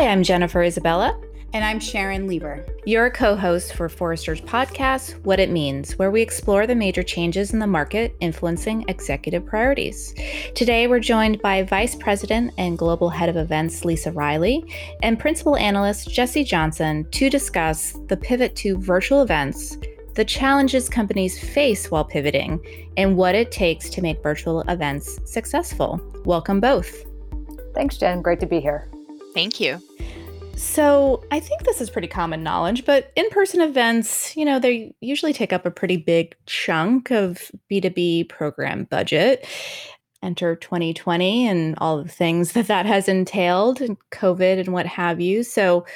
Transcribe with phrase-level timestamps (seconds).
[0.00, 1.20] Hi, I'm Jennifer Isabella.
[1.52, 2.64] And I'm Sharyn Leaver.
[2.86, 7.02] You're a co host for Forrester's podcast, What It Means, where we explore the major
[7.02, 10.14] changes in the market influencing executive priorities.
[10.54, 14.64] Today, we're joined by Vice President and Global Head of Events, Lisa Riley,
[15.02, 19.76] and Principal Analyst, Jessie Johnson, to discuss the pivot to virtual events,
[20.14, 22.58] the challenges companies face while pivoting,
[22.96, 26.00] and what it takes to make virtual events successful.
[26.24, 27.04] Welcome both.
[27.74, 28.22] Thanks, Jen.
[28.22, 28.90] Great to be here.
[29.34, 29.80] Thank you.
[30.56, 34.94] So, I think this is pretty common knowledge, but in person events, you know, they
[35.00, 39.46] usually take up a pretty big chunk of B2B program budget.
[40.22, 45.18] Enter 2020 and all the things that that has entailed, and COVID and what have
[45.18, 45.42] you.
[45.44, 45.86] So,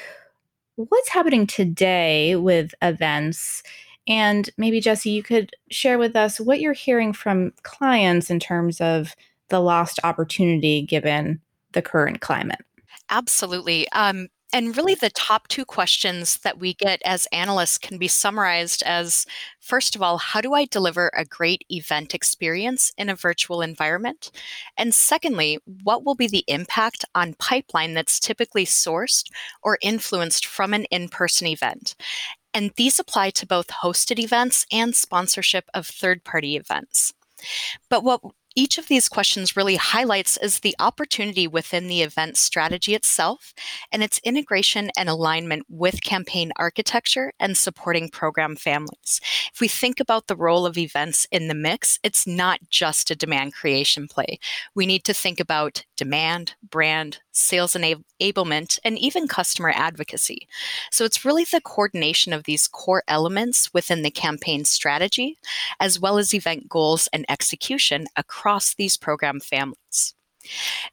[0.77, 3.61] what's happening today with events?
[4.07, 8.81] And maybe, Jessie, you could share with us what you're hearing from clients in terms
[8.81, 9.15] of
[9.49, 11.39] the lost opportunity given
[11.73, 12.61] the current climate.
[13.09, 13.89] Absolutely.
[13.91, 18.83] Um, and really, the top two questions that we get as analysts can be summarized
[18.85, 19.25] as
[19.59, 24.31] first of all, how do I deliver a great event experience in a virtual environment?
[24.77, 29.29] And secondly, what will be the impact on pipeline that's typically sourced
[29.61, 31.95] or influenced from an in person event?
[32.53, 37.13] And these apply to both hosted events and sponsorship of third party events.
[37.89, 38.21] But what
[38.55, 43.53] each of these questions really highlights is the opportunity within the event strategy itself
[43.91, 49.19] and its integration and alignment with campaign architecture and supporting program families.
[49.53, 53.15] If we think about the role of events in the mix, it's not just a
[53.15, 54.39] demand creation play.
[54.73, 60.47] We need to think about demand, brand, sales enablement, and even customer advocacy.
[60.91, 65.37] So it's really the coordination of these core elements within the campaign strategy,
[65.81, 70.13] as well as event goals and execution across across these program families.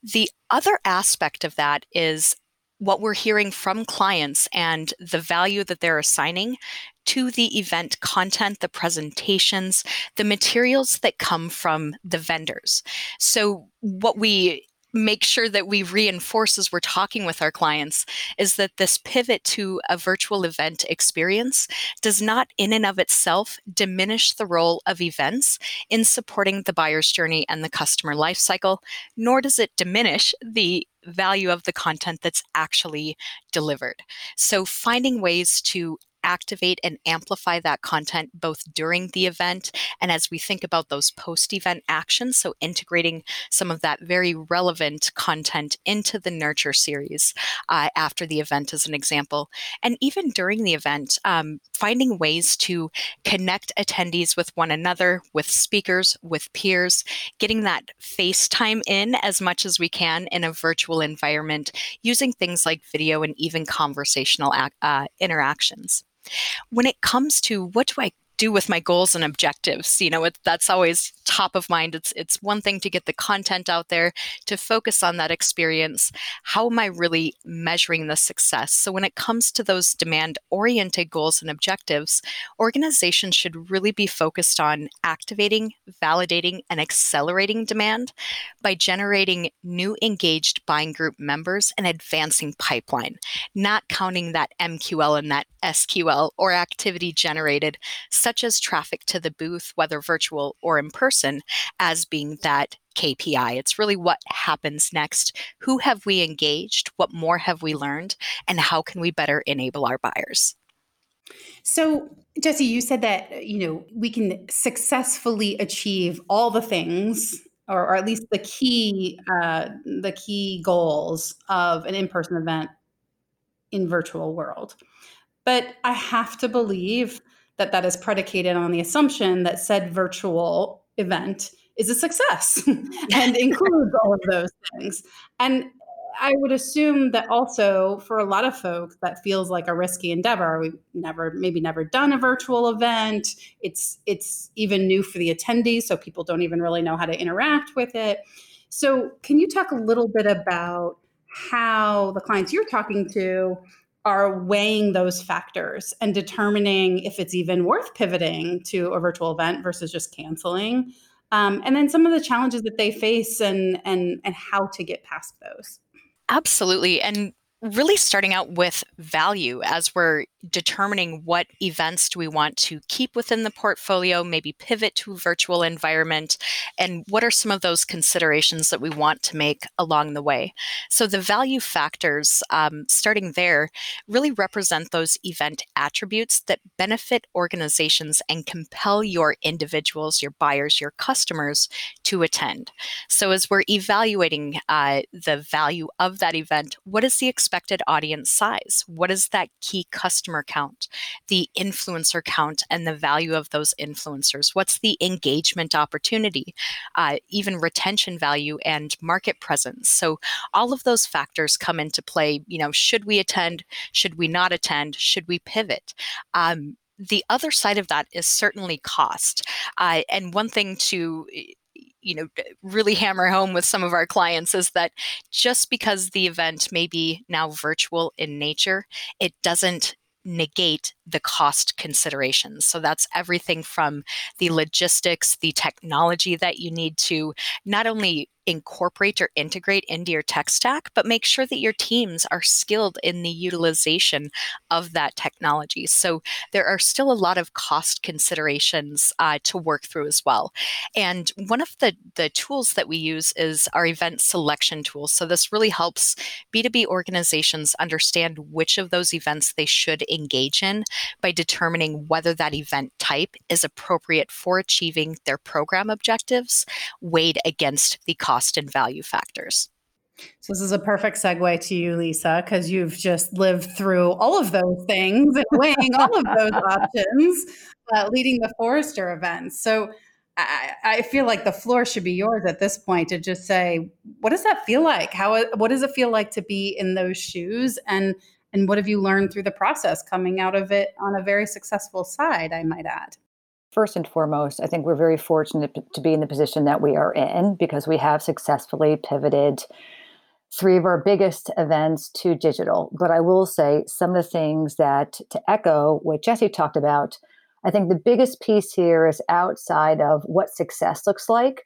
[0.03, 2.35] The other aspect of that is
[2.79, 6.57] what we're hearing from clients and the value that they're assigning
[7.05, 9.85] to the event content, the presentations,
[10.17, 12.83] the materials that come from the vendors.
[13.19, 18.05] So, what we make sure that we reinforce as we're talking with our clients
[18.39, 21.67] is that this pivot to a virtual event experience
[22.01, 25.59] does not in and of itself diminish the role of events
[25.91, 28.79] in supporting the buyer's journey and the customer lifecycle
[29.17, 33.17] nor does it diminish the value of the content that's actually
[33.51, 34.03] delivered.
[34.37, 40.31] So finding ways to activate and amplify that content both during the event and as
[40.31, 42.37] we think about those post event actions.
[42.37, 47.35] So, integrating some of that very relevant content into the nurture series
[47.69, 49.49] uh, after the event, as an example.
[49.83, 52.91] And even during the event, um, finding ways to
[53.25, 57.05] connect attendees with one another, with speakers, with peers,
[57.39, 61.73] getting that FaceTime in as much as we can in a virtual environment
[62.03, 66.05] using things like video and even conversational uh, interactions.
[66.71, 70.01] When it comes to what do I do with my goals and objectives.
[70.01, 71.95] You know, it, that's always top of mind.
[71.95, 74.13] It's it's one thing to get the content out there,
[74.47, 76.11] to focus on that experience.
[76.43, 78.73] How am I really measuring the success?
[78.73, 82.21] So when it comes to those demand-oriented goals and objectives,
[82.59, 88.13] organizations should really be focused on activating, validating, and accelerating demand
[88.61, 93.19] by generating new engaged buying group members and advancing pipeline,
[93.55, 97.79] not counting that MQL and that SQL or activity generated,
[98.11, 101.43] such as traffic to the booth, whether virtual or in person,
[101.79, 103.57] as being that KPI.
[103.57, 105.37] It's really what happens next.
[105.59, 106.91] Who have we engaged?
[106.97, 108.17] What more have we learned?
[108.49, 110.57] And how can we better enable our buyers?
[111.63, 112.09] So,
[112.43, 117.97] Jessie, you said that you know we can successfully achieve all the things, or, or
[117.97, 122.71] at least the key uh, the key goals of an in person event
[123.71, 124.77] in virtual world.
[125.45, 127.21] But I have to believe
[127.59, 132.63] that that is predicated on the assumption that said virtual event is a success
[133.13, 135.03] and includes all of those things.
[135.39, 135.65] And
[136.21, 140.13] I would assume that also for a lot of folks that feels like a risky
[140.13, 140.61] endeavor.
[140.61, 143.29] We've never maybe never done a virtual event.
[143.61, 147.19] It's it's even new for the attendees, so people don't even really know how to
[147.19, 148.21] interact with it.
[148.69, 150.99] So, can you talk a little bit about
[151.51, 153.57] how the clients you're talking to
[154.05, 159.63] are weighing those factors and determining if it's even worth pivoting to a virtual event
[159.63, 160.93] versus just canceling.
[161.31, 164.85] Um, and then some of the challenges that they face and and and how to
[164.85, 165.79] get past those.
[166.29, 167.01] Absolutely.
[167.01, 167.33] And
[167.63, 173.15] really starting out with value as we're determining what events do we want to keep
[173.15, 176.37] within the portfolio, maybe pivot to a virtual environment,
[176.77, 180.53] and what are some of those considerations that we want to make along the way.
[180.91, 183.71] So the value factors, um, starting there,
[184.09, 190.93] really represent those event attributes that benefit organizations and compel your individuals, your buyers, your
[190.93, 191.69] customers
[192.05, 192.73] to attend.
[193.09, 198.31] So as we're evaluating uh, the value of that event, what is the expected audience
[198.31, 198.83] size?
[198.87, 200.89] What is that key customer count,
[201.29, 204.55] the influencer count, and the value of those influencers?
[204.55, 206.55] What's the engagement opportunity,
[206.95, 209.91] uh, even retention value and market presence?
[209.91, 210.19] So,
[210.55, 212.41] all of those factors come into play.
[212.47, 213.65] You know, should we attend?
[213.93, 214.95] Should we not attend?
[214.95, 215.93] Should we pivot?
[216.33, 219.43] Um, the other side of that is certainly cost.
[219.77, 221.27] Uh, and one thing to
[222.03, 222.29] you know
[222.63, 224.93] really hammer home with some of our clients is that
[225.31, 228.85] just because the event may be now virtual in nature
[229.21, 232.65] it doesn't negate the cost considerations.
[232.65, 234.05] So that's everything from
[234.39, 237.35] the logistics, the technology that you need to
[237.65, 242.27] not only incorporate or integrate into your tech stack, but make sure that your teams
[242.31, 244.31] are skilled in the utilization
[244.71, 245.87] of that technology.
[245.87, 246.23] So
[246.53, 250.53] there are still a lot of cost considerations uh, to work through as well.
[250.97, 255.09] And one of the, the tools that we use is our event selection tool.
[255.09, 256.17] So this really helps
[256.55, 260.85] B2B organizations understand which of those events they should engage in
[261.21, 266.67] by determining whether that event type is appropriate for achieving their program objectives
[267.01, 269.69] weighed against the cost and value factors.
[270.41, 274.39] So this is a perfect segue to you, Lisa, because you've just lived through all
[274.39, 277.47] of those things and weighing all of those options,
[277.95, 279.61] uh, leading the Forrester events.
[279.61, 279.91] So
[280.37, 283.91] I, I, feel like the floor should be yours at this point to just say,
[284.21, 285.13] what does that feel like?
[285.13, 288.15] How what does it feel like to be in those shoes, and
[288.53, 291.47] and what have you learned through the process coming out of it on a very
[291.47, 293.17] successful side, I might add?
[293.73, 296.97] First and foremost, I think we're very fortunate to be in the position that we
[296.97, 299.65] are in because we have successfully pivoted
[300.53, 302.91] three of our biggest events to digital.
[302.99, 307.19] But I will say some of the things that, to echo what Jessie talked about,
[307.65, 311.65] I think the biggest piece here is outside of what success looks like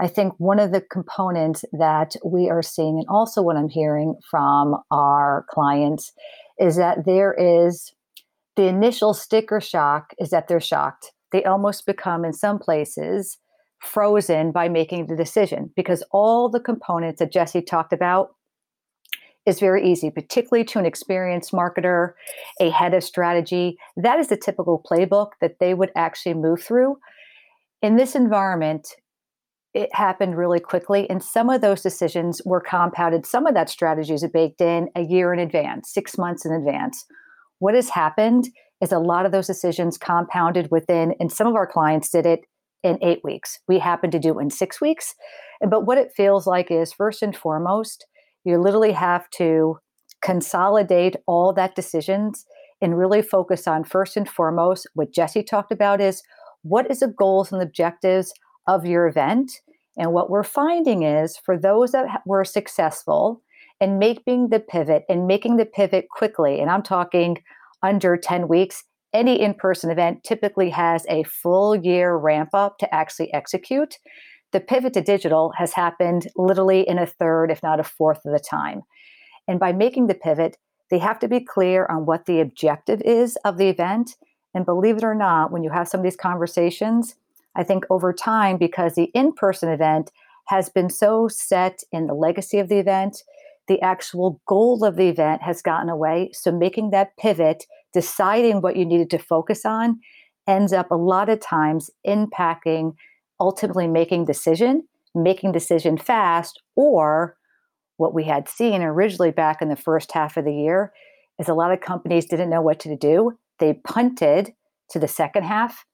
[0.00, 4.14] I think one of the components that we are seeing, and also what I'm hearing
[4.30, 6.12] from our clients,
[6.58, 7.92] is that there is
[8.56, 11.12] the initial sticker shock is that they're shocked.
[11.32, 13.38] They almost become, in some places,
[13.80, 18.34] frozen by making the decision because all the components that Jessie talked about
[19.46, 22.12] is very easy, particularly to an experienced marketer,
[22.60, 23.78] a head of strategy.
[23.96, 26.98] That is the typical playbook that they would actually move through.
[27.80, 28.96] In this environment,
[29.72, 31.08] it happened really quickly.
[31.08, 33.24] And some of those decisions were compounded.
[33.24, 37.06] Some of that strategies are baked in a year in advance, six months in advance.
[37.60, 38.48] What has happened
[38.80, 42.40] is a lot of those decisions compounded within, and some of our clients did it
[42.82, 43.58] in eight weeks.
[43.68, 45.14] We happen to do it in six weeks.
[45.68, 48.06] But what it feels like is first and foremost,
[48.44, 49.78] you literally have to
[50.22, 52.46] consolidate all that decisions
[52.80, 56.22] and really focus on first and foremost what Jessie talked about is
[56.62, 58.32] what is the goals and objectives
[58.66, 59.52] of your event.
[59.98, 63.42] And what we're finding is for those that were successful
[63.80, 67.42] in making the pivot and making the pivot quickly, and I'm talking
[67.82, 72.94] under 10 weeks, any in person event typically has a full year ramp up to
[72.94, 73.98] actually execute.
[74.52, 78.32] The pivot to digital has happened literally in a third, if not a fourth of
[78.32, 78.82] the time.
[79.48, 80.56] And by making the pivot,
[80.90, 84.16] they have to be clear on what the objective is of the event.
[84.54, 87.14] And believe it or not, when you have some of these conversations,
[87.56, 90.10] I think over time, because the in person event
[90.46, 93.22] has been so set in the legacy of the event,
[93.70, 96.28] the actual goal of the event has gotten away.
[96.32, 100.00] So making that pivot, deciding what you needed to focus on,
[100.48, 102.94] ends up a lot of times impacting
[103.38, 104.82] ultimately making decision,
[105.14, 107.36] making decision fast, or
[107.96, 110.92] what we had seen originally back in the first half of the year
[111.38, 113.38] is a lot of companies didn't know what to do.
[113.60, 114.52] They punted
[114.90, 115.84] to the second half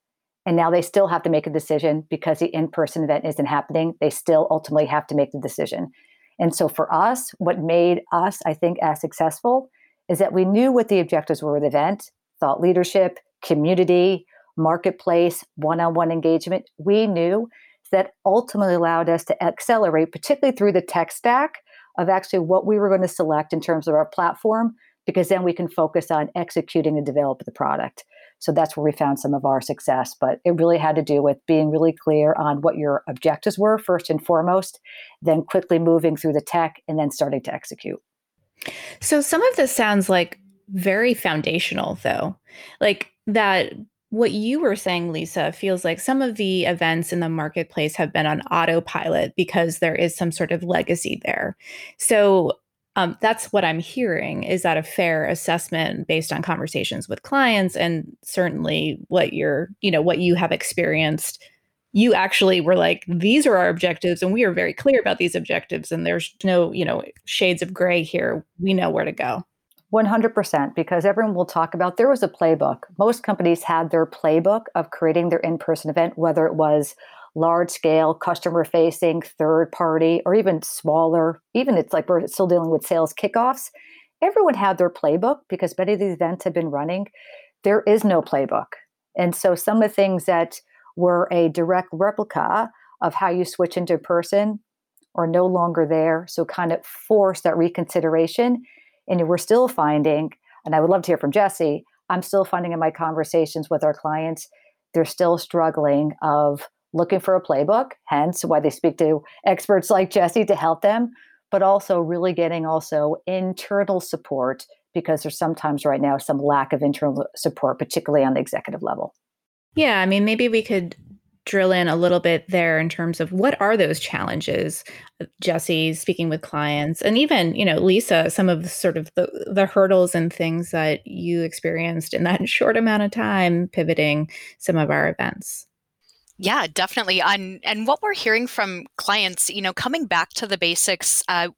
[0.47, 3.45] and now they still have to make a decision because the in person event isn't
[3.45, 3.92] happening.
[4.00, 5.90] They still ultimately have to make the decision.
[6.38, 9.71] And so for us, what made us, I think, as successful
[10.09, 14.26] is that we knew what the objectives were of the event thought leadership, community,
[14.59, 16.69] marketplace, one on one engagement.
[16.76, 17.49] We knew
[17.93, 21.59] that ultimately allowed us to accelerate, particularly through the tech stack
[21.99, 24.75] of actually what we were going to select in terms of our platform,
[25.07, 28.05] because then we can focus on executing and develop the product.
[28.38, 30.14] So that's where we found some of our success.
[30.19, 33.78] But it really had to do with being really clear on what your objectives were,
[33.78, 34.81] first and foremost,
[35.23, 38.00] then quickly moving through the tech and then starting to execute.
[39.00, 40.38] So some of this sounds like
[40.69, 42.37] very foundational, though.
[42.81, 43.73] Like that,
[44.11, 48.12] what you were saying, Lisa, feels like some of the events in the marketplace have
[48.12, 51.57] been on autopilot because there is some sort of legacy there.
[51.99, 52.52] So
[52.97, 54.43] um, that's what I'm hearing.
[54.43, 59.91] Is that a fair assessment based on conversations with clients and certainly what you're, you
[59.91, 61.45] know, what you have experienced?
[61.93, 65.35] You actually were like, these are our objectives, and we are very clear about these
[65.35, 68.45] objectives, and there's no, you know, shades of gray here.
[68.59, 69.45] We know where to go.
[69.95, 72.81] 100% because everyone will talk about there was a playbook.
[72.99, 76.97] Most companies had their playbook of creating their in person event, whether it was
[77.37, 82.71] large scale, customer facing, third party, or even smaller, even it's like we're still dealing
[82.71, 83.71] with sales kickoffs.
[84.23, 87.07] Everyone had their playbook because many of these events have been running.
[87.62, 88.66] There is no playbook.
[89.16, 90.61] And so some of the things that
[90.97, 92.71] were a direct replica
[93.02, 94.61] of how you switch into person
[95.14, 96.26] are no longer there.
[96.28, 98.62] So kind of force that reconsideration.
[99.09, 100.31] And we're still finding,
[100.64, 103.85] and I would love to hear from Jessie, I'm still finding in my conversations with
[103.85, 104.49] our clients,
[104.95, 106.66] they're still struggling of
[106.97, 111.11] looking for a playbook, hence why they speak to experts like Jessie to help them,
[111.50, 116.83] but also really getting also internal support because there's sometimes right now some lack of
[116.83, 119.15] internal support, particularly on the executive level.
[119.75, 120.97] Yeah, I mean, maybe we could
[121.47, 124.85] drill in a little bit there in terms of what are those challenges
[125.41, 129.47] jessie speaking with clients and even you know lisa some of the sort of the,
[129.47, 134.76] the hurdles and things that you experienced in that short amount of time pivoting some
[134.76, 135.66] of our events
[136.38, 137.21] yeah, definitely.
[137.21, 141.49] And and what we're hearing from clients, you know, coming back to the basics, uh,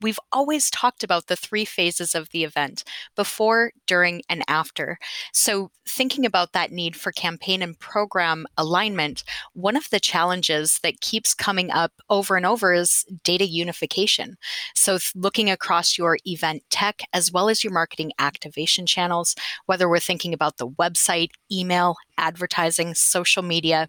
[0.00, 4.98] we've always talked about the three phases of the event before, during, and after.
[5.32, 11.00] So, thinking about that need for campaign and program alignment, one of the challenges that
[11.00, 14.36] keeps coming up over and over is data unification.
[14.74, 19.34] So, looking across your event tech as well as your marketing activation channels,
[19.66, 23.88] whether we're thinking about the website, email, advertising, social media.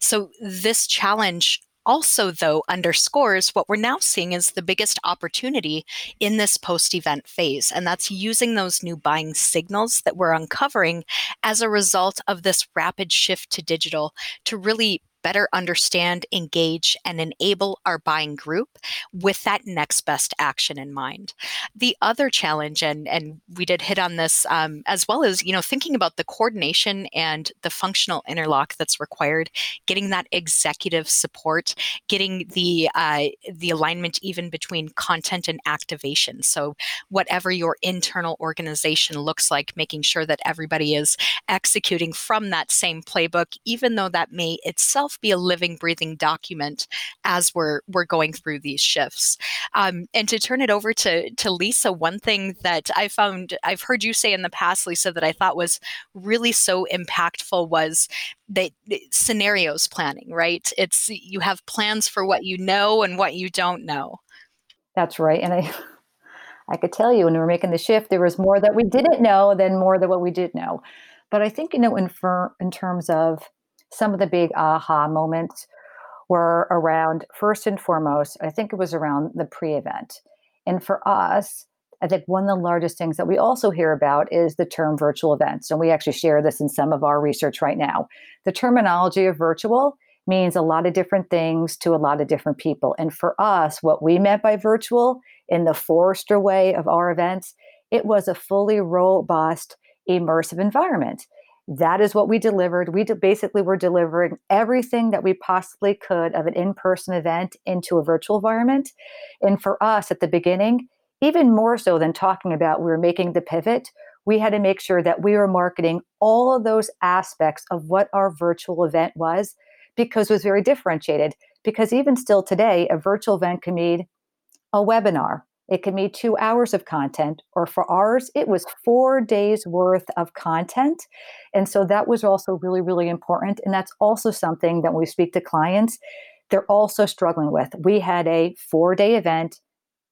[0.00, 5.84] So, this challenge also, though, underscores what we're now seeing as the biggest opportunity
[6.20, 7.72] in this post event phase.
[7.74, 11.04] And that's using those new buying signals that we're uncovering
[11.42, 14.14] as a result of this rapid shift to digital
[14.44, 18.78] to really better understand, engage, and enable our buying group
[19.12, 21.34] with that next best action in mind.
[21.74, 25.52] The other challenge, and, and we did hit on this um, as well as, you
[25.52, 29.50] know, thinking about the coordination and the functional interlock that's required,
[29.86, 31.74] getting that executive support,
[32.08, 36.42] getting the uh, the alignment even between content and activation.
[36.42, 36.74] So
[37.08, 41.16] whatever your internal organization looks like, making sure that everybody is
[41.48, 46.16] executing from that same playbook, even though that may itself itself be a living, breathing
[46.16, 46.86] document
[47.24, 49.38] as we're we're going through these shifts.
[49.74, 53.82] Um, and to turn it over to to Lisa, one thing that I found I've
[53.82, 55.80] heard you say in the past, Lisa, that I thought was
[56.14, 58.08] really so impactful was
[58.50, 58.70] that
[59.10, 60.30] scenarios planning.
[60.30, 60.70] Right?
[60.76, 64.20] It's you have plans for what you know and what you don't know.
[64.94, 65.72] That's right, and I.
[66.70, 68.84] I could tell you when we were making the shift, there was more that we
[68.84, 70.82] didn't know than more than what we did know.
[71.30, 72.10] But I think, you know, in,
[72.60, 73.42] in terms of
[73.92, 75.66] some of the big aha moments
[76.28, 80.20] were around first and foremost, I think it was around the pre event.
[80.66, 81.66] And for us,
[82.00, 84.96] I think one of the largest things that we also hear about is the term
[84.96, 85.70] virtual events.
[85.70, 88.08] And we actually share this in some of our research right now.
[88.44, 92.58] The terminology of virtual means a lot of different things to a lot of different
[92.58, 92.94] people.
[92.98, 97.54] And for us, what we meant by virtual in the Forrester way of our events,
[97.90, 99.76] it was a fully robust,
[100.08, 101.26] immersive environment
[101.68, 102.94] that is what we delivered.
[102.94, 107.98] We basically were delivering everything that we possibly could of an in person event into
[107.98, 108.90] a virtual environment.
[109.42, 110.88] And for us at the beginning,
[111.20, 113.90] even more so than talking about we were making the pivot,
[114.24, 118.08] we had to make sure that we were marketing all of those aspects of what
[118.14, 119.54] our virtual event was
[119.94, 121.34] because it was very differentiated.
[121.64, 124.06] Because even still today, a virtual event can mean
[124.72, 129.20] a webinar, it can be two hours of content, or for ours, it was four
[129.20, 131.02] days worth of content.
[131.54, 133.60] And so that was also really, really important.
[133.64, 135.98] And that's also something that when we speak to clients,
[136.50, 137.68] they're also struggling with.
[137.80, 139.60] We had a four day event.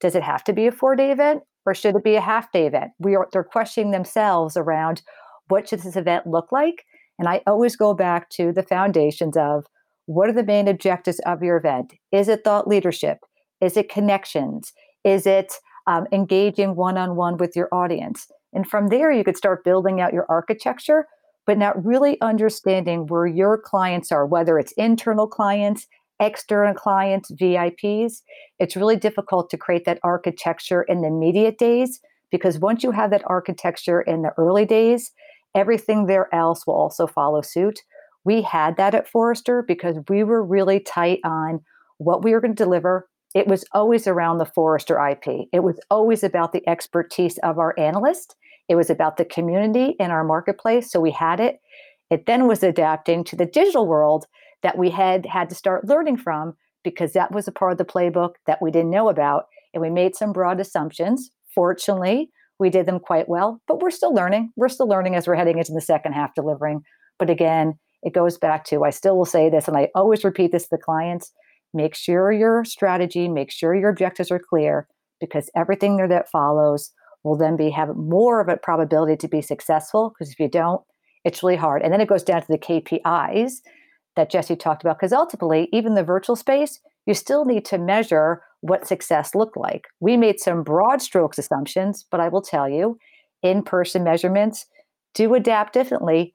[0.01, 2.53] Does it have to be a four day event or should it be a half
[2.53, 2.93] day event?
[2.99, 5.03] We are, they're questioning themselves around
[5.49, 6.85] what should this event look like?
[7.19, 9.65] And I always go back to the foundations of
[10.07, 11.95] what are the main objectives of your event?
[12.13, 13.19] Is it thought leadership?
[13.61, 14.73] Is it connections?
[15.07, 15.55] Is it
[15.87, 18.27] um, engaging one on one with your audience?
[18.53, 21.07] And from there, you could start building out your architecture,
[21.47, 25.87] but not really understanding where your clients are, whether it's internal clients,
[26.21, 28.23] external clients, VIPs,
[28.59, 33.11] it's really difficult to create that architecture in the immediate days because once you have
[33.11, 35.13] that architecture in the early days,
[35.55, 37.81] everything there else will also follow suit.
[38.25, 41.61] We had that at Forrester because we were really tight on
[41.99, 43.09] what we were going to deliver.
[43.37, 45.47] It was always around the Forrester IP.
[45.53, 48.35] It was always about the expertise of our analyst.
[48.67, 50.91] It was about the community in our marketplace.
[50.91, 51.61] So we had it.
[52.09, 54.25] It then was adapting to the digital world
[54.63, 57.85] that we had had to start learning from because that was a part of the
[57.85, 59.49] playbook that we didn't know about.
[59.75, 61.31] And we made some broad assumptions.
[61.55, 64.51] Fortunately, we did them quite well, but we're still learning.
[64.57, 66.85] We're still learning as we're heading into the second half delivering.
[67.19, 70.53] But again, it goes back to I still will say this, and I always repeat
[70.53, 71.33] this to the clients
[71.75, 74.89] make sure your strategy, make sure your objectives are clear,
[75.21, 76.93] because everything there that follows
[77.25, 80.11] will then be have more of a probability to be successful.
[80.11, 80.81] Because if you don't,
[81.25, 81.83] it's really hard.
[81.83, 83.55] And then it goes down to the KPIs
[84.15, 88.43] that Jessie talked about, because ultimately, even the virtual space, you still need to measure
[88.61, 89.87] what success looked like.
[90.01, 92.99] We made some broad strokes assumptions, but I will tell you,
[93.43, 94.67] in person measurements
[95.15, 96.35] do adapt differently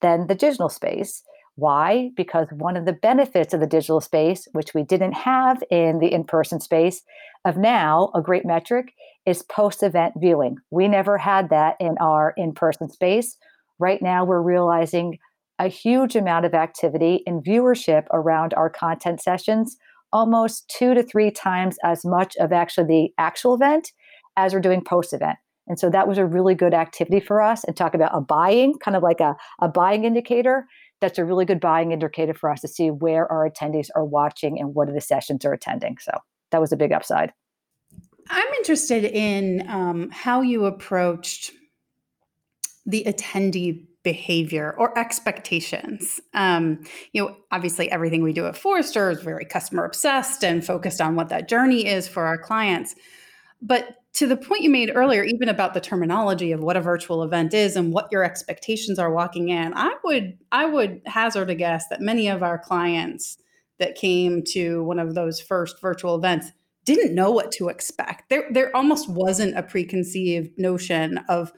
[0.00, 1.22] than the digital space.
[1.56, 2.10] Why?
[2.16, 6.12] Because one of the benefits of the digital space, which we didn't have in the
[6.12, 7.02] in person space,
[7.44, 8.92] of now a great metric
[9.26, 10.56] is post event viewing.
[10.70, 13.36] We never had that in our in person space.
[13.78, 15.18] Right now, we're realizing
[15.58, 19.76] a huge amount of activity and viewership around our content sessions,
[20.12, 23.92] almost two to three times as much of actually the actual event
[24.36, 25.38] as we're doing post event.
[25.68, 27.62] And so that was a really good activity for us.
[27.64, 30.66] And talk about a buying, kind of like a, a buying indicator.
[31.02, 34.58] That's a really good buying indicator for us to see where our attendees are watching
[34.58, 35.98] and what are the sessions are attending.
[35.98, 36.12] So
[36.52, 37.32] that was a big upside.
[38.30, 41.50] I'm interested in um, how you approached
[42.86, 46.20] the attendee behavior or expectations.
[46.34, 51.00] Um, you know, obviously, everything we do at Forrester is very customer obsessed and focused
[51.00, 52.94] on what that journey is for our clients.
[53.60, 57.22] But to the point you made earlier, even about the terminology of what a virtual
[57.22, 61.54] event is and what your expectations are walking in, I would I would hazard a
[61.54, 63.38] guess that many of our clients
[63.78, 66.52] that came to one of those first virtual events
[66.84, 68.28] didn't know what to expect.
[68.28, 71.52] There there almost wasn't a preconceived notion of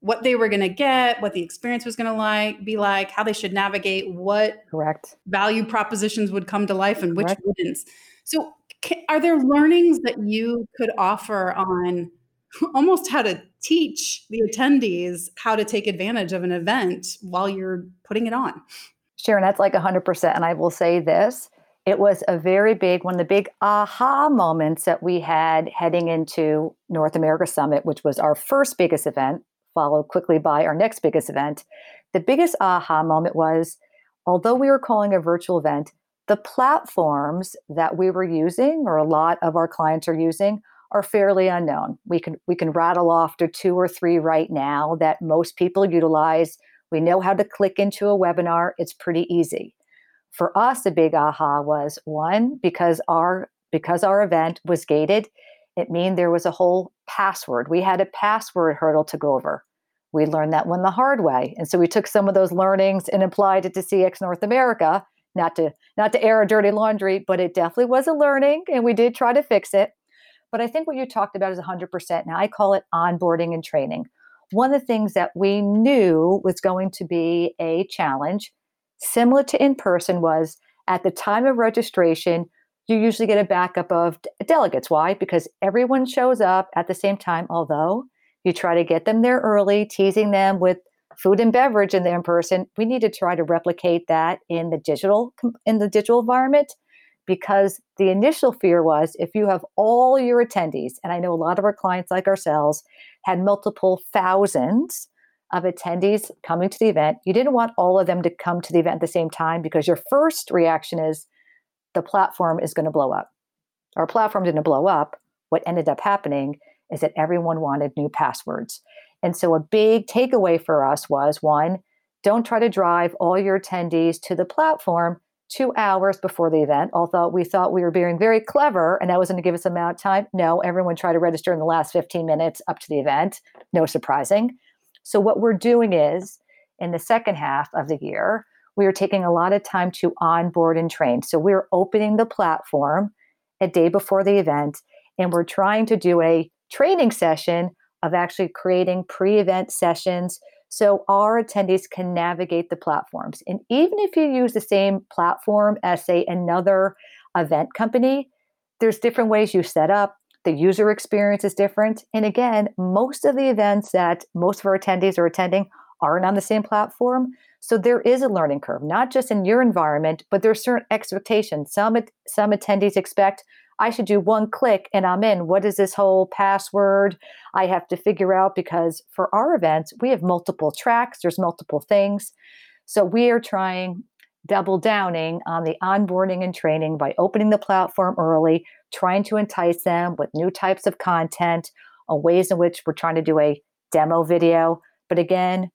[0.00, 3.10] what they were going to get, what the experience was going to like be like,
[3.10, 7.42] how they should navigate, what correct value propositions would come to life and which correct.
[7.46, 7.78] wouldn't.
[8.24, 8.52] So,
[9.08, 12.10] are there learnings that you could offer on
[12.74, 17.86] almost how to teach the attendees how to take advantage of an event while you're
[18.04, 18.60] putting it on?
[19.18, 20.34] Sharyn, that's like 100%.
[20.34, 21.48] And I will say this
[21.86, 26.08] it was a very big one of the big aha moments that we had heading
[26.08, 29.42] into North America Summit, which was our first biggest event
[29.74, 31.64] followed quickly by our next biggest event.
[32.12, 33.76] The biggest aha moment was
[34.26, 35.92] although we were calling a virtual event,
[36.26, 41.02] the platforms that we were using, or a lot of our clients are using, are
[41.02, 41.98] fairly unknown.
[42.06, 45.84] We can we can rattle off to two or three right now that most people
[45.84, 46.56] utilize.
[46.90, 48.70] We know how to click into a webinar.
[48.78, 49.74] It's pretty easy.
[50.30, 55.28] For us, the big aha was one because our because our event was gated,
[55.76, 57.68] it mean there was a whole password.
[57.68, 59.64] We had a password hurdle to go over.
[60.12, 61.54] We learned that one the hard way.
[61.58, 65.04] And so we took some of those learnings and applied it to CX North America,
[65.34, 68.84] not to not to air a dirty laundry, but it definitely was a learning and
[68.84, 69.90] we did try to fix it.
[70.52, 72.26] But I think what you talked about is 100%.
[72.26, 74.04] Now I call it onboarding and training.
[74.52, 78.52] One of the things that we knew was going to be a challenge,
[78.98, 82.46] similar to in person, was at the time of registration,
[82.86, 84.90] you usually get a backup of delegates.
[84.90, 85.14] Why?
[85.14, 88.04] Because everyone shows up at the same time, although
[88.44, 90.78] you try to get them there early, teasing them with
[91.18, 92.66] food and beverage in the in person.
[92.76, 95.34] We need to try to replicate that in the digital
[95.66, 96.72] in the digital environment
[97.26, 101.36] because the initial fear was if you have all your attendees, and I know a
[101.36, 102.82] lot of our clients like ourselves
[103.24, 105.08] had multiple thousands
[105.52, 108.72] of attendees coming to the event, you didn't want all of them to come to
[108.72, 111.26] the event at the same time because your first reaction is
[111.94, 113.30] the platform is going to blow up.
[113.96, 115.16] Our platform didn't blow up.
[115.50, 116.58] What ended up happening
[116.90, 118.82] is that everyone wanted new passwords.
[119.24, 121.78] And so a big takeaway for us was one,
[122.22, 126.90] don't try to drive all your attendees to the platform two hours before the event.
[126.92, 129.64] Although we thought we were being very clever and that was going to give us
[129.64, 130.26] amount of time.
[130.34, 133.40] No, everyone tried to register in the last 15 minutes up to the event.
[133.72, 134.58] No surprising.
[135.04, 136.38] So what we're doing is
[136.78, 138.44] in the second half of the year,
[138.76, 141.22] we are taking a lot of time to onboard and train.
[141.22, 143.14] So we're opening the platform
[143.58, 144.82] a day before the event,
[145.16, 147.70] and we're trying to do a training session
[148.04, 150.38] of actually creating pre event sessions
[150.68, 153.42] so our attendees can navigate the platforms.
[153.46, 156.96] And even if you use the same platform as, say, another
[157.36, 158.28] event company,
[158.80, 160.16] there's different ways you set up.
[160.44, 162.04] The user experience is different.
[162.12, 165.70] And again, most of the events that most of our attendees are attending
[166.02, 167.28] aren't on the same platform.
[167.60, 171.72] So there is a learning curve, not just in your environment, but there's certain expectations.
[171.72, 173.44] Some some attendees expect
[173.78, 175.46] I should do one click and I'm in.
[175.46, 177.18] What is this whole password
[177.54, 178.54] I have to figure out?
[178.54, 182.32] Because for our events, we have multiple tracks, there's multiple things.
[182.86, 184.04] So we are trying
[184.46, 189.82] double downing on the onboarding and training by opening the platform early, trying to entice
[189.84, 191.70] them with new types of content,
[192.08, 193.60] on ways in which we're trying to do a
[193.90, 194.82] demo video.
[195.08, 195.70] But again,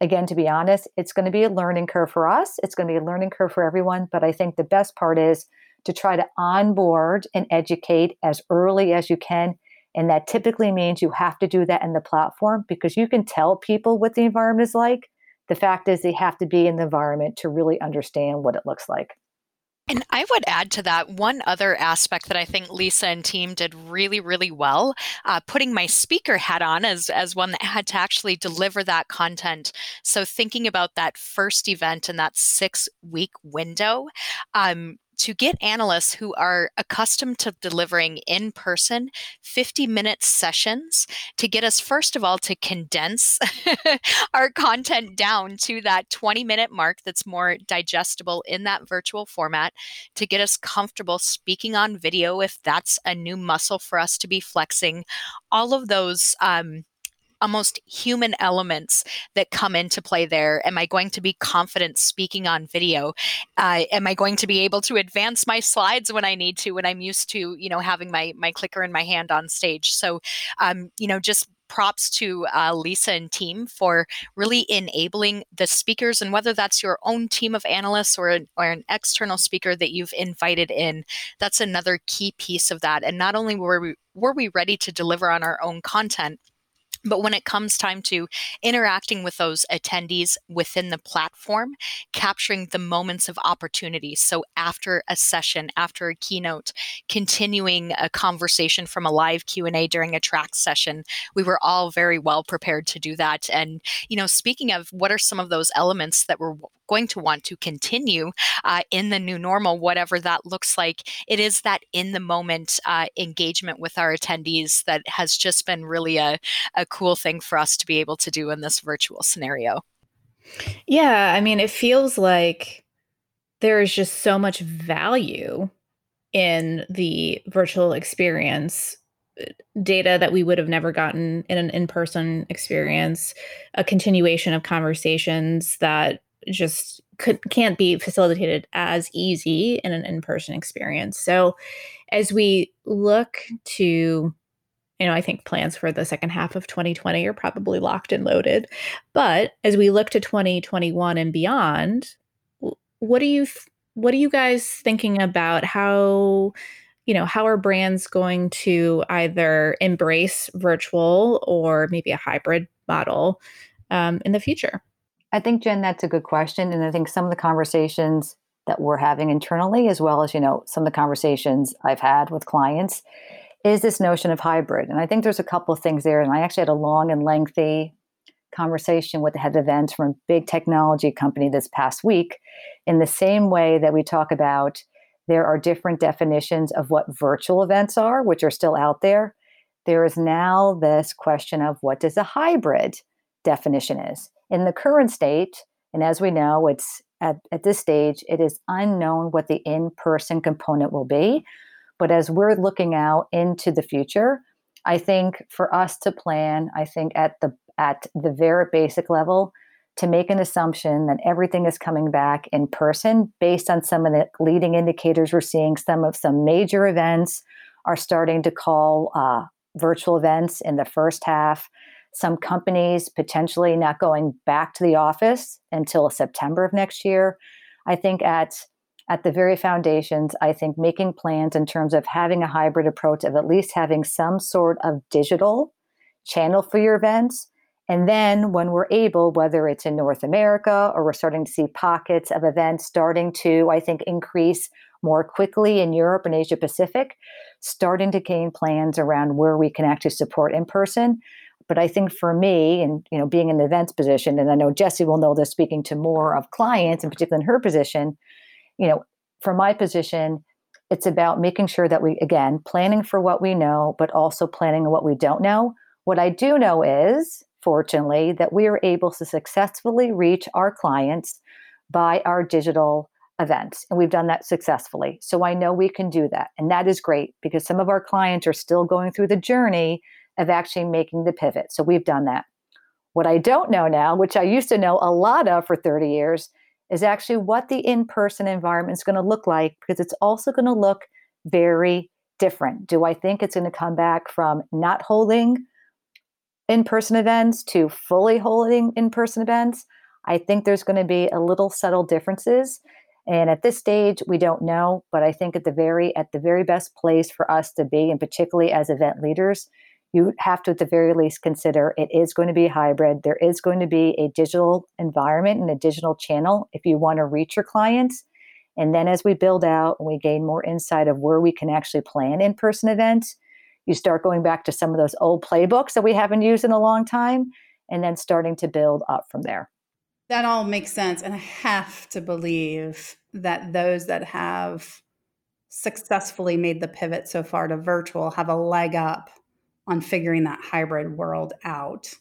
[0.00, 2.58] again, to be honest, it's going to be a learning curve for us.
[2.62, 4.08] It's going to be a learning curve for everyone.
[4.12, 5.46] But I think the best part is
[5.84, 9.54] to try to onboard and educate as early as you can.
[9.94, 13.24] And that typically means you have to do that in the platform because you can
[13.24, 15.08] tell people what the environment is like.
[15.48, 18.62] The fact is, they have to be in the environment to really understand what it
[18.64, 19.10] looks like.
[19.86, 23.52] And I would add to that one other aspect that I think Lisa and team
[23.52, 24.94] did really, really well,
[25.26, 29.08] uh, putting my speaker hat on as, as one that had to actually deliver that
[29.08, 29.72] content.
[30.02, 34.06] So thinking about that first event and that six week window,
[34.54, 39.10] um, to get analysts who are accustomed to delivering in person
[39.42, 43.38] 50 minute sessions to get us, first of all, to condense
[44.34, 49.72] our content down to that 20 minute mark that's more digestible in that virtual format,
[50.14, 54.28] to get us comfortable speaking on video if that's a new muscle for us to
[54.28, 55.04] be flexing.
[55.50, 56.34] All of those.
[56.40, 56.84] Um,
[57.40, 60.66] almost human elements that come into play there.
[60.66, 63.12] Am I going to be confident speaking on video?
[63.56, 66.72] Uh, am I going to be able to advance my slides when I need to?
[66.72, 69.92] When I'm used to, you know, having my my clicker in my hand on stage.
[69.92, 70.20] So,
[70.60, 76.22] um, you know, just props to uh, Lisa and team for really enabling the speakers,
[76.22, 79.92] and whether that's your own team of analysts or an, or an external speaker that
[79.92, 81.04] you've invited in,
[81.40, 83.02] that's another key piece of that.
[83.02, 86.38] And not only were we were we ready to deliver on our own content,
[87.04, 88.28] but when it comes time to
[88.62, 91.74] interacting with those attendees within the platform,
[92.12, 94.14] capturing the moments of opportunity.
[94.14, 96.72] So after a session, after a keynote,
[97.08, 102.18] continuing a conversation from a live Q&A during a track session, we were all very
[102.18, 103.48] well prepared to do that.
[103.52, 106.54] And, you know, speaking of what are some of those elements that we're
[106.88, 108.30] going to want to continue
[108.64, 111.08] uh, in the new normal, whatever that looks like.
[111.28, 115.84] It is that in the moment uh, engagement with our attendees that has just been
[115.84, 116.38] really a,
[116.74, 119.80] a cool thing for us to be able to do in this virtual scenario.
[120.86, 122.84] Yeah, I mean, it feels like
[123.60, 125.68] there is just so much value
[126.32, 128.96] in the virtual experience
[129.40, 129.44] uh,
[129.82, 133.34] data that we would have never gotten in an in-person experience
[133.74, 140.54] a continuation of conversations that just could, can't be facilitated as easy in an in-person
[140.54, 141.18] experience.
[141.18, 141.56] So
[142.10, 144.34] as we look to
[145.00, 148.24] you know, I think plans for the second half of 2020 are probably locked and
[148.24, 148.66] loaded.
[149.12, 152.14] But as we look to 2021 and beyond,
[153.00, 153.46] what do you
[153.94, 156.52] what are you guys thinking about how
[157.06, 163.40] you know, how are brands going to either embrace virtual or maybe a hybrid model
[163.90, 164.82] um, in the future?
[165.34, 166.72] I think, Jen, that's a good question.
[166.72, 168.36] And I think some of the conversations
[168.68, 172.30] that we're having internally, as well as, you know, some of the conversations I've had
[172.30, 173.02] with clients,
[173.64, 174.88] is this notion of hybrid.
[174.88, 176.20] And I think there's a couple of things there.
[176.20, 177.94] And I actually had a long and lengthy
[178.54, 182.38] conversation with the head of events from a big technology company this past week.
[182.86, 184.84] In the same way that we talk about
[185.26, 189.34] there are different definitions of what virtual events are, which are still out there.
[189.84, 193.00] There is now this question of what does a hybrid
[193.42, 198.22] definition is in the current state, and as we know, it's at, at this stage,
[198.28, 201.44] it is unknown what the in person component will be.
[201.98, 204.40] But as we're looking out into the future,
[204.84, 209.52] I think for us to plan, I think at the at the very basic level,
[209.96, 214.12] to make an assumption that everything is coming back in person based on some of
[214.12, 215.76] the leading indicators we're seeing.
[215.76, 217.42] Some of some major events
[217.86, 219.44] are starting to call uh,
[219.76, 221.68] virtual events in the first half
[222.14, 227.36] some companies potentially not going back to the office until September of next year.
[227.86, 228.54] I think at
[229.10, 233.22] at the very foundations, I think making plans in terms of having a hybrid approach
[233.22, 235.74] of at least having some sort of digital
[236.24, 237.48] channel for your events.
[237.86, 241.66] And then when we're able, whether it's in North America or we're starting to see
[241.66, 244.70] pockets of events starting to, I think, increase
[245.02, 247.14] more quickly in Europe and Asia Pacific,
[247.60, 251.20] starting to gain plans around where we can actually support in person
[251.68, 254.54] But I think for me, and you know, being in the events position, and I
[254.54, 258.16] know Jessie will know this speaking to more of clients, and particularly in her position,
[258.78, 259.04] you know,
[259.40, 260.44] for my position,
[260.90, 264.90] it's about making sure that we again planning for what we know, but also planning
[264.90, 265.74] what we don't know.
[266.04, 271.40] What I do know is, fortunately, that we are able to successfully reach our clients
[271.90, 273.86] by our digital events.
[273.90, 275.18] And we've done that successfully.
[275.20, 276.50] So I know we can do that.
[276.58, 280.02] And that is great because some of our clients are still going through the journey
[280.38, 281.72] of actually making the pivot.
[281.72, 282.44] So we've done that.
[283.12, 286.10] What I don't know now, which I used to know a lot of for 30
[286.10, 286.50] years,
[286.90, 290.52] is actually what the in person environment is going to look like because it's also
[290.52, 291.02] going to look
[291.46, 292.86] very different.
[292.86, 295.66] Do I think it's going to come back from not holding
[296.68, 299.84] in person events to fully holding in person events?
[300.26, 302.80] I think there's going to be a little subtle differences.
[303.26, 306.38] And at this stage, we don't know, but I think at the very at the
[306.38, 309.68] very best place for us to be, and particularly as event leaders,
[310.14, 313.24] you have to at the very least consider it is going to be hybrid.
[313.24, 317.16] There is going to be a digital environment and a digital channel if you want
[317.16, 318.24] to reach your clients.
[318.76, 321.68] And then as we build out and we gain more insight of where we can
[321.68, 323.36] actually plan in-person events,
[323.86, 326.70] you start going back to some of those old playbooks that we haven't used in
[326.70, 327.50] a long time,
[327.90, 329.68] and then starting to build up from there.
[330.28, 331.22] That all makes sense.
[331.22, 335.02] And I have to believe that those that have
[335.68, 339.28] successfully made the pivot so far to virtual have a leg up
[339.86, 342.12] on figuring that hybrid world out.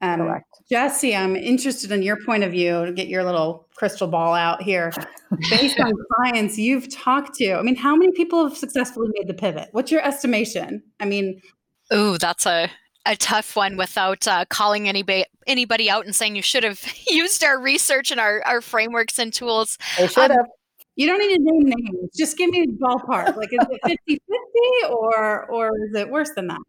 [0.00, 0.46] Um, Correct.
[0.68, 4.60] Jessie, I'm interested in your point of view to get your little crystal ball out
[4.60, 4.92] here.
[5.48, 9.34] Based on clients you've talked to, I mean, how many people have successfully made the
[9.34, 9.68] pivot?
[9.70, 10.82] What's your estimation?
[10.98, 11.40] I mean,
[11.92, 12.68] oh, that's a
[13.06, 17.42] a tough one without uh, calling anybody anybody out and saying you should have used
[17.44, 19.78] our research and our, our frameworks and tools.
[19.98, 20.46] They should um, have.
[20.94, 22.10] You don't need to name names.
[22.14, 23.34] Just give me a ballpark.
[23.36, 24.20] Like, is it 50 50
[24.90, 26.60] or, or is it worse than that?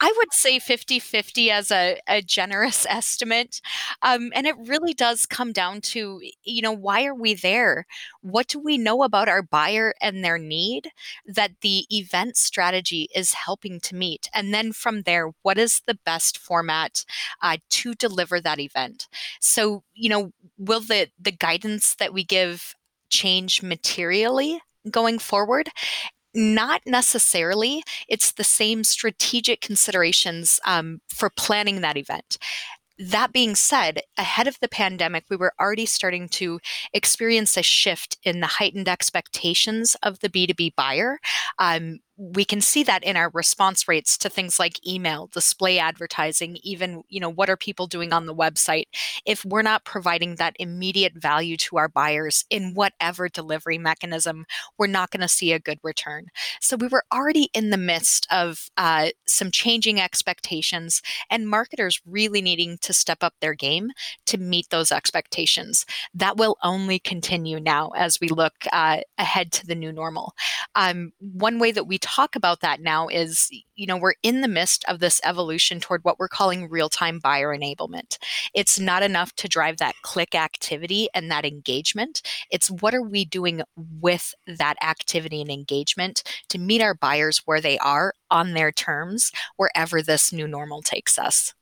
[0.00, 3.60] I would say 50 50 as a, a generous estimate.
[4.02, 7.86] Um, and it really does come down to, you know, why are we there?
[8.20, 10.90] What do we know about our buyer and their need
[11.26, 14.28] that the event strategy is helping to meet?
[14.34, 17.04] And then from there, what is the best format
[17.42, 19.08] uh, to deliver that event?
[19.40, 22.74] So, you know, will the, the guidance that we give
[23.10, 25.70] change materially going forward
[26.34, 27.82] not necessarily.
[28.08, 32.38] It's the same strategic considerations um, for planning that event.
[32.98, 36.58] That being said, ahead of the pandemic, we were already starting to
[36.92, 41.20] experience a shift in the heightened expectations of the B2B buyer.
[41.60, 46.58] Um, we can see that in our response rates to things like email display advertising
[46.62, 48.86] even you know what are people doing on the website
[49.24, 54.44] if we're not providing that immediate value to our buyers in whatever delivery mechanism
[54.78, 56.26] we're not going to see a good return.
[56.60, 62.42] So we were already in the midst of uh, some changing expectations and marketers really
[62.42, 63.90] needing to step up their game
[64.26, 65.86] to meet those expectations.
[66.14, 70.34] That will only continue now as we look uh, ahead to the new normal.
[70.74, 74.48] Um, one way that we talk about that now is you know we're in the
[74.48, 78.18] midst of this evolution toward what we're calling real-time buyer enablement.
[78.54, 82.22] It's not enough to drive that click activity and that engagement.
[82.50, 83.62] It's what are we doing
[84.00, 89.32] with that activity and engagement to meet our buyers where they are on their terms
[89.56, 91.54] wherever this new normal takes us.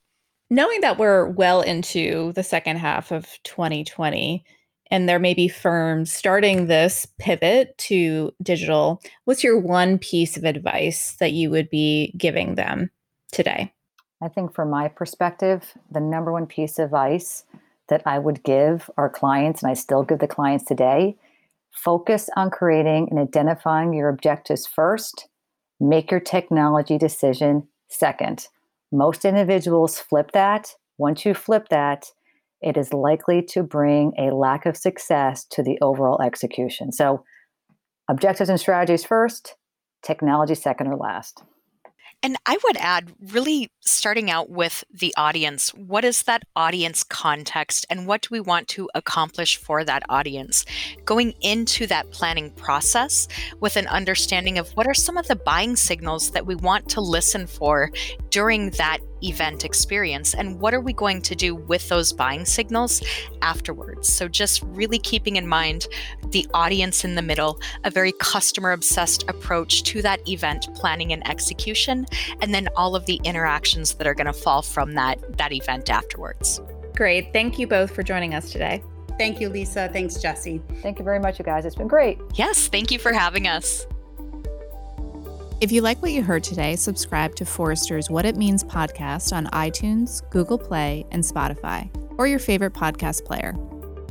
[0.48, 4.44] Knowing that we're well into the second half of 2020
[4.90, 10.44] and there may be firms starting this pivot to digital, what's your one piece of
[10.44, 12.90] advice that you would be giving them
[13.32, 13.72] today?
[14.22, 17.44] I think, from my perspective, the number one piece of advice
[17.88, 21.16] that I would give our clients, and I still give the clients today,
[21.72, 25.28] focus on creating and identifying your objectives first,
[25.78, 28.48] make your technology decision second.
[28.90, 30.74] Most individuals flip that.
[30.98, 32.10] Once you flip that,
[32.60, 36.92] it is likely to bring a lack of success to the overall execution.
[36.92, 37.24] So,
[38.08, 39.56] objectives and strategies first,
[40.02, 41.42] technology second or last.
[42.22, 45.70] And I would add, really starting out with the audience.
[45.74, 50.64] What is that audience context, and what do we want to accomplish for that audience?
[51.04, 53.28] Going into that planning process
[53.60, 57.00] with an understanding of what are some of the buying signals that we want to
[57.00, 57.90] listen for
[58.30, 63.02] during that event experience and what are we going to do with those buying signals
[63.42, 64.12] afterwards?
[64.12, 65.86] So just really keeping in mind
[66.30, 71.26] the audience in the middle a very customer obsessed approach to that event planning and
[71.28, 72.06] execution
[72.40, 75.90] and then all of the interactions that are going to fall from that that event
[75.90, 76.60] afterwards.
[76.94, 77.32] Great.
[77.32, 78.82] Thank you both for joining us today.
[79.18, 79.88] Thank you lisa.
[79.92, 80.60] Thanks jessie.
[80.82, 81.64] Thank you very much you guys.
[81.64, 82.18] It's been great.
[82.34, 83.86] Yes thank you for having us
[85.58, 89.46] If you like what you heard today, subscribe to Forrester's What It Means podcast on
[89.46, 91.88] iTunes, Google Play, and Spotify,
[92.18, 93.54] or your favorite podcast player.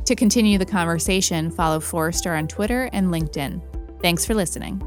[0.06, 3.62] To continue the conversation, follow Forrester on Twitter and LinkedIn.
[4.02, 4.82] Thanks for listening.